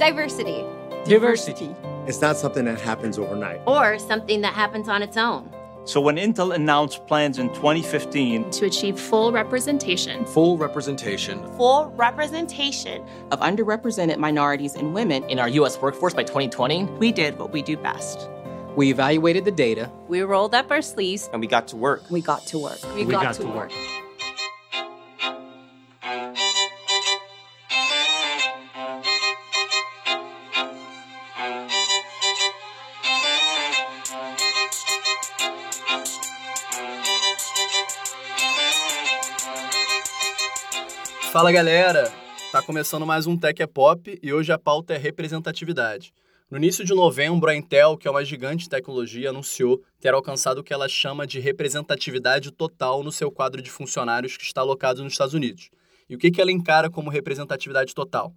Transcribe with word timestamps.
Diversity. 0.00 0.64
Diversity. 1.04 1.76
It's 2.06 2.22
not 2.22 2.38
something 2.38 2.64
that 2.64 2.80
happens 2.80 3.18
overnight. 3.18 3.60
Or 3.66 3.98
something 3.98 4.40
that 4.40 4.54
happens 4.54 4.88
on 4.88 5.02
its 5.02 5.18
own. 5.18 5.52
So 5.84 6.00
when 6.00 6.16
Intel 6.16 6.54
announced 6.54 7.06
plans 7.06 7.38
in 7.38 7.48
2015 7.50 8.50
to 8.50 8.64
achieve 8.64 8.98
full 8.98 9.30
representation, 9.30 10.24
full 10.24 10.56
representation, 10.56 11.46
full 11.58 11.90
representation 11.96 13.04
of 13.30 13.40
underrepresented 13.40 14.16
minorities 14.16 14.74
and 14.74 14.94
women 14.94 15.22
in 15.24 15.38
our 15.38 15.50
US 15.50 15.78
workforce 15.82 16.14
by 16.14 16.22
2020, 16.22 16.84
we 16.98 17.12
did 17.12 17.38
what 17.38 17.52
we 17.52 17.60
do 17.60 17.76
best. 17.76 18.30
We 18.76 18.88
evaluated 18.88 19.44
the 19.44 19.50
data. 19.50 19.92
We 20.08 20.22
rolled 20.22 20.54
up 20.54 20.70
our 20.70 20.80
sleeves. 20.80 21.28
And 21.30 21.42
we 21.42 21.46
got 21.46 21.68
to 21.68 21.76
work. 21.76 22.04
We 22.08 22.22
got 22.22 22.46
to 22.46 22.58
work. 22.58 22.78
We, 22.94 23.04
we 23.04 23.12
got, 23.12 23.22
got, 23.22 23.34
to, 23.34 23.46
work. 23.46 23.70
work. 23.70 23.99
Fala 41.32 41.52
galera! 41.52 42.12
Tá 42.50 42.60
começando 42.60 43.06
mais 43.06 43.24
um 43.24 43.36
Tech 43.36 43.62
é 43.62 43.66
Pop 43.66 44.18
e 44.20 44.32
hoje 44.32 44.50
a 44.50 44.58
pauta 44.58 44.94
é 44.94 44.96
representatividade. 44.96 46.12
No 46.50 46.56
início 46.58 46.84
de 46.84 46.92
novembro, 46.92 47.48
a 47.48 47.54
Intel, 47.54 47.96
que 47.96 48.08
é 48.08 48.10
uma 48.10 48.24
gigante 48.24 48.64
de 48.64 48.68
tecnologia, 48.68 49.30
anunciou 49.30 49.80
ter 50.00 50.12
alcançado 50.12 50.58
o 50.58 50.64
que 50.64 50.72
ela 50.72 50.88
chama 50.88 51.28
de 51.28 51.38
representatividade 51.38 52.50
total 52.50 53.04
no 53.04 53.12
seu 53.12 53.30
quadro 53.30 53.62
de 53.62 53.70
funcionários 53.70 54.36
que 54.36 54.42
está 54.42 54.62
alocado 54.62 55.04
nos 55.04 55.12
Estados 55.12 55.32
Unidos. 55.32 55.70
E 56.08 56.16
o 56.16 56.18
que, 56.18 56.32
que 56.32 56.40
ela 56.40 56.50
encara 56.50 56.90
como 56.90 57.08
representatividade 57.08 57.94
total? 57.94 58.34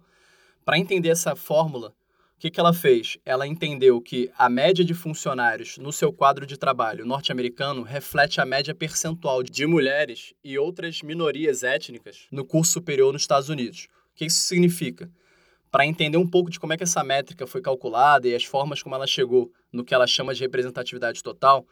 Para 0.64 0.78
entender 0.78 1.08
essa 1.08 1.34
fórmula, 1.34 1.92
o 2.36 2.40
que, 2.40 2.50
que 2.50 2.60
ela 2.60 2.74
fez? 2.74 3.16
Ela 3.24 3.46
entendeu 3.46 4.00
que 4.00 4.30
a 4.36 4.48
média 4.48 4.84
de 4.84 4.92
funcionários 4.92 5.78
no 5.78 5.92
seu 5.92 6.12
quadro 6.12 6.46
de 6.46 6.58
trabalho 6.58 7.06
norte-americano 7.06 7.82
reflete 7.82 8.40
a 8.40 8.44
média 8.44 8.74
percentual 8.74 9.42
de 9.42 9.66
mulheres 9.66 10.34
e 10.42 10.58
outras 10.58 11.00
minorias 11.02 11.62
étnicas 11.62 12.26
no 12.30 12.44
curso 12.44 12.72
superior 12.72 13.12
nos 13.12 13.22
Estados 13.22 13.48
Unidos. 13.48 13.88
O 14.12 14.16
que 14.16 14.26
isso 14.26 14.42
significa? 14.42 15.10
para 15.74 15.84
entender 15.84 16.16
um 16.16 16.30
pouco 16.30 16.52
de 16.52 16.60
como 16.60 16.72
é 16.72 16.76
que 16.76 16.84
essa 16.84 17.02
métrica 17.02 17.48
foi 17.48 17.60
calculada 17.60 18.28
e 18.28 18.34
as 18.36 18.44
formas 18.44 18.80
como 18.80 18.94
ela 18.94 19.08
chegou 19.08 19.52
no 19.72 19.84
que 19.84 19.92
ela 19.92 20.06
chama 20.06 20.32
de 20.32 20.40
representatividade 20.40 21.20
total, 21.20 21.66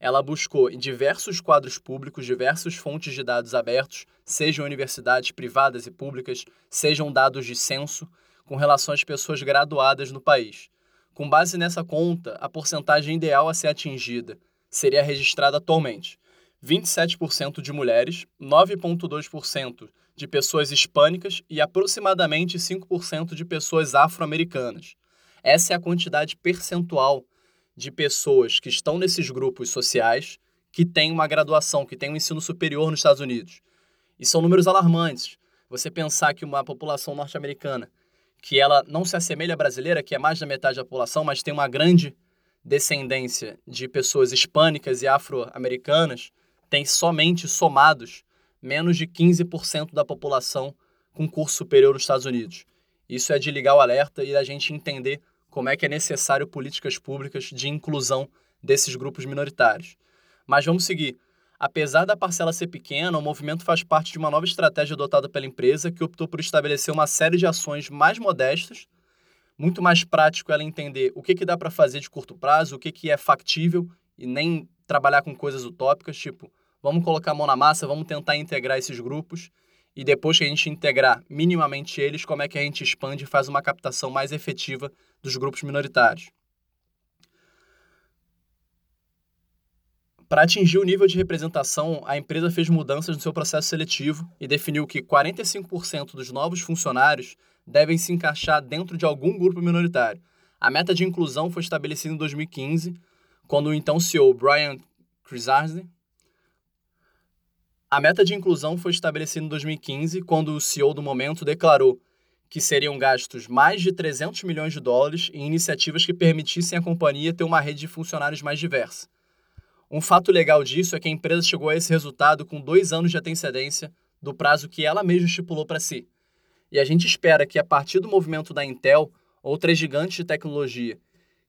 ela 0.00 0.20
buscou 0.20 0.68
em 0.68 0.76
diversos 0.76 1.40
quadros 1.40 1.78
públicos, 1.78 2.26
diversas 2.26 2.74
fontes 2.74 3.14
de 3.14 3.22
dados 3.22 3.54
abertos, 3.54 4.06
sejam 4.24 4.66
universidades 4.66 5.30
privadas 5.30 5.86
e 5.86 5.92
públicas, 5.92 6.44
sejam 6.68 7.12
dados 7.12 7.46
de 7.46 7.54
censo, 7.54 8.08
com 8.44 8.56
relação 8.56 8.94
às 8.94 9.04
pessoas 9.04 9.42
graduadas 9.42 10.10
no 10.10 10.20
país. 10.20 10.68
Com 11.14 11.28
base 11.28 11.56
nessa 11.56 11.84
conta, 11.84 12.32
a 12.40 12.48
porcentagem 12.48 13.16
ideal 13.16 13.48
a 13.48 13.54
ser 13.54 13.68
atingida 13.68 14.38
seria 14.70 15.02
registrada 15.02 15.58
atualmente: 15.58 16.18
27% 16.62 17.60
de 17.60 17.72
mulheres, 17.72 18.26
9,2% 18.40 19.88
de 20.16 20.28
pessoas 20.28 20.70
hispânicas 20.70 21.42
e 21.48 21.60
aproximadamente 21.60 22.58
5% 22.58 23.34
de 23.34 23.44
pessoas 23.44 23.94
afro-americanas. 23.94 24.94
Essa 25.42 25.72
é 25.72 25.76
a 25.76 25.80
quantidade 25.80 26.36
percentual 26.36 27.24
de 27.76 27.90
pessoas 27.90 28.60
que 28.60 28.68
estão 28.68 28.98
nesses 28.98 29.30
grupos 29.30 29.70
sociais 29.70 30.38
que 30.70 30.84
têm 30.84 31.12
uma 31.12 31.26
graduação, 31.26 31.84
que 31.84 31.96
têm 31.96 32.10
um 32.10 32.16
ensino 32.16 32.40
superior 32.40 32.90
nos 32.90 33.00
Estados 33.00 33.20
Unidos. 33.20 33.60
E 34.18 34.24
são 34.26 34.40
números 34.40 34.66
alarmantes. 34.66 35.36
Você 35.68 35.90
pensar 35.90 36.34
que 36.34 36.44
uma 36.44 36.64
população 36.64 37.14
norte-americana, 37.14 37.90
que 38.44 38.60
ela 38.60 38.84
não 38.86 39.06
se 39.06 39.16
assemelha 39.16 39.54
à 39.54 39.56
brasileira, 39.56 40.02
que 40.02 40.14
é 40.14 40.18
mais 40.18 40.38
da 40.38 40.44
metade 40.44 40.76
da 40.76 40.84
população, 40.84 41.24
mas 41.24 41.42
tem 41.42 41.54
uma 41.54 41.66
grande 41.66 42.14
descendência 42.62 43.58
de 43.66 43.88
pessoas 43.88 44.32
hispânicas 44.32 45.00
e 45.00 45.06
afro-americanas, 45.08 46.30
tem 46.68 46.84
somente 46.84 47.48
somados 47.48 48.22
menos 48.60 48.98
de 48.98 49.06
15% 49.06 49.94
da 49.94 50.04
população 50.04 50.74
com 51.14 51.26
curso 51.26 51.56
superior 51.56 51.94
nos 51.94 52.02
Estados 52.02 52.26
Unidos. 52.26 52.66
Isso 53.08 53.32
é 53.32 53.38
de 53.38 53.50
ligar 53.50 53.76
o 53.76 53.80
alerta 53.80 54.22
e 54.22 54.36
a 54.36 54.44
gente 54.44 54.74
entender 54.74 55.22
como 55.48 55.70
é 55.70 55.76
que 55.76 55.86
é 55.86 55.88
necessário 55.88 56.46
políticas 56.46 56.98
públicas 56.98 57.44
de 57.44 57.66
inclusão 57.66 58.28
desses 58.62 58.94
grupos 58.94 59.24
minoritários. 59.24 59.96
Mas 60.46 60.66
vamos 60.66 60.84
seguir. 60.84 61.16
Apesar 61.64 62.04
da 62.04 62.14
parcela 62.14 62.52
ser 62.52 62.66
pequena, 62.66 63.16
o 63.16 63.22
movimento 63.22 63.64
faz 63.64 63.82
parte 63.82 64.12
de 64.12 64.18
uma 64.18 64.30
nova 64.30 64.44
estratégia 64.44 64.92
adotada 64.92 65.30
pela 65.30 65.46
empresa 65.46 65.90
que 65.90 66.04
optou 66.04 66.28
por 66.28 66.38
estabelecer 66.38 66.92
uma 66.92 67.06
série 67.06 67.38
de 67.38 67.46
ações 67.46 67.88
mais 67.88 68.18
modestas. 68.18 68.86
Muito 69.56 69.80
mais 69.80 70.04
prático 70.04 70.52
ela 70.52 70.62
entender 70.62 71.10
o 71.14 71.22
que, 71.22 71.34
que 71.34 71.42
dá 71.42 71.56
para 71.56 71.70
fazer 71.70 72.00
de 72.00 72.10
curto 72.10 72.34
prazo, 72.34 72.76
o 72.76 72.78
que, 72.78 72.92
que 72.92 73.10
é 73.10 73.16
factível 73.16 73.88
e 74.18 74.26
nem 74.26 74.68
trabalhar 74.86 75.22
com 75.22 75.34
coisas 75.34 75.64
utópicas, 75.64 76.18
tipo 76.18 76.52
Vamos 76.82 77.02
colocar 77.02 77.30
a 77.30 77.34
mão 77.34 77.46
na 77.46 77.56
massa, 77.56 77.86
vamos 77.86 78.06
tentar 78.06 78.36
integrar 78.36 78.76
esses 78.76 79.00
grupos 79.00 79.50
e 79.96 80.04
depois 80.04 80.36
que 80.36 80.44
a 80.44 80.46
gente 80.46 80.68
integrar 80.68 81.24
minimamente 81.30 81.98
eles, 81.98 82.26
como 82.26 82.42
é 82.42 82.46
que 82.46 82.58
a 82.58 82.62
gente 82.62 82.84
expande 82.84 83.24
e 83.24 83.26
faz 83.26 83.48
uma 83.48 83.62
captação 83.62 84.10
mais 84.10 84.32
efetiva 84.32 84.92
dos 85.22 85.34
grupos 85.38 85.62
minoritários. 85.62 86.28
Para 90.34 90.42
atingir 90.42 90.78
o 90.78 90.84
nível 90.84 91.06
de 91.06 91.16
representação, 91.16 92.02
a 92.04 92.18
empresa 92.18 92.50
fez 92.50 92.68
mudanças 92.68 93.14
no 93.14 93.22
seu 93.22 93.32
processo 93.32 93.68
seletivo 93.68 94.28
e 94.40 94.48
definiu 94.48 94.84
que 94.84 95.00
45% 95.00 96.16
dos 96.16 96.32
novos 96.32 96.60
funcionários 96.60 97.36
devem 97.64 97.96
se 97.96 98.12
encaixar 98.12 98.60
dentro 98.60 98.98
de 98.98 99.04
algum 99.04 99.38
grupo 99.38 99.62
minoritário. 99.62 100.20
A 100.60 100.72
meta 100.72 100.92
de 100.92 101.04
inclusão 101.04 101.52
foi 101.52 101.62
estabelecida 101.62 102.12
em 102.12 102.16
2015, 102.16 102.96
quando 103.46 103.68
o 103.68 103.72
então 103.72 104.00
CEO 104.00 104.34
Brian 104.34 104.76
Krizarny 105.22 105.88
a 107.88 108.00
meta 108.00 108.24
de 108.24 108.34
inclusão 108.34 108.76
foi 108.76 108.90
estabelecida 108.90 109.46
em 109.46 109.48
2015, 109.48 110.20
quando 110.22 110.56
o 110.56 110.60
CEO 110.60 110.92
do 110.92 111.00
momento 111.00 111.44
declarou 111.44 111.96
que 112.50 112.60
seriam 112.60 112.98
gastos 112.98 113.46
mais 113.46 113.80
de 113.80 113.92
300 113.92 114.42
milhões 114.42 114.72
de 114.72 114.80
dólares 114.80 115.30
em 115.32 115.46
iniciativas 115.46 116.04
que 116.04 116.12
permitissem 116.12 116.76
à 116.76 116.82
companhia 116.82 117.32
ter 117.32 117.44
uma 117.44 117.60
rede 117.60 117.78
de 117.78 117.86
funcionários 117.86 118.42
mais 118.42 118.58
diversa. 118.58 119.06
Um 119.94 120.00
fato 120.00 120.32
legal 120.32 120.64
disso 120.64 120.96
é 120.96 120.98
que 120.98 121.06
a 121.06 121.10
empresa 121.12 121.42
chegou 121.42 121.68
a 121.68 121.76
esse 121.76 121.88
resultado 121.88 122.44
com 122.44 122.60
dois 122.60 122.92
anos 122.92 123.12
de 123.12 123.16
antecedência 123.16 123.92
do 124.20 124.34
prazo 124.34 124.68
que 124.68 124.84
ela 124.84 125.04
mesma 125.04 125.28
estipulou 125.28 125.64
para 125.64 125.78
si. 125.78 126.08
E 126.72 126.80
a 126.80 126.84
gente 126.84 127.06
espera 127.06 127.46
que, 127.46 127.60
a 127.60 127.64
partir 127.64 128.00
do 128.00 128.08
movimento 128.08 128.52
da 128.52 128.64
Intel, 128.64 129.12
outras 129.40 129.78
gigantes 129.78 130.16
de 130.16 130.24
tecnologia 130.24 130.98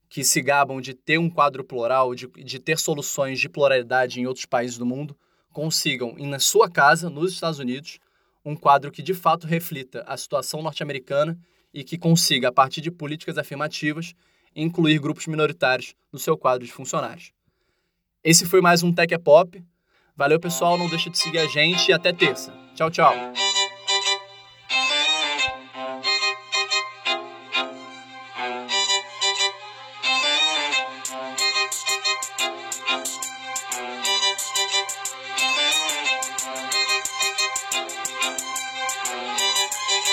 que 0.08 0.22
se 0.22 0.40
gabam 0.40 0.80
de 0.80 0.94
ter 0.94 1.18
um 1.18 1.28
quadro 1.28 1.64
plural, 1.64 2.14
de, 2.14 2.28
de 2.28 2.60
ter 2.60 2.78
soluções 2.78 3.40
de 3.40 3.48
pluralidade 3.48 4.20
em 4.20 4.26
outros 4.26 4.46
países 4.46 4.78
do 4.78 4.86
mundo, 4.86 5.18
consigam, 5.52 6.14
na 6.16 6.38
sua 6.38 6.70
casa, 6.70 7.10
nos 7.10 7.32
Estados 7.32 7.58
Unidos, 7.58 7.98
um 8.44 8.54
quadro 8.54 8.92
que 8.92 9.02
de 9.02 9.12
fato 9.12 9.48
reflita 9.48 10.04
a 10.06 10.16
situação 10.16 10.62
norte-americana 10.62 11.36
e 11.74 11.82
que 11.82 11.98
consiga, 11.98 12.50
a 12.50 12.52
partir 12.52 12.80
de 12.80 12.92
políticas 12.92 13.38
afirmativas, 13.38 14.14
incluir 14.54 15.00
grupos 15.00 15.26
minoritários 15.26 15.96
no 16.12 16.18
seu 16.20 16.38
quadro 16.38 16.64
de 16.64 16.72
funcionários. 16.72 17.34
Esse 18.26 18.44
foi 18.44 18.60
mais 18.60 18.82
um 18.82 18.92
Tech 18.92 19.14
é 19.14 19.18
Pop. 19.18 19.64
Valeu, 20.16 20.40
pessoal. 20.40 20.76
Não 20.76 20.88
deixe 20.88 21.08
de 21.08 21.16
seguir 21.16 21.38
a 21.38 21.46
gente 21.46 21.88
e 21.88 21.92
até 21.92 22.12
terça. 22.12 22.52
Tchau, 22.74 22.90
tchau. 22.90 23.14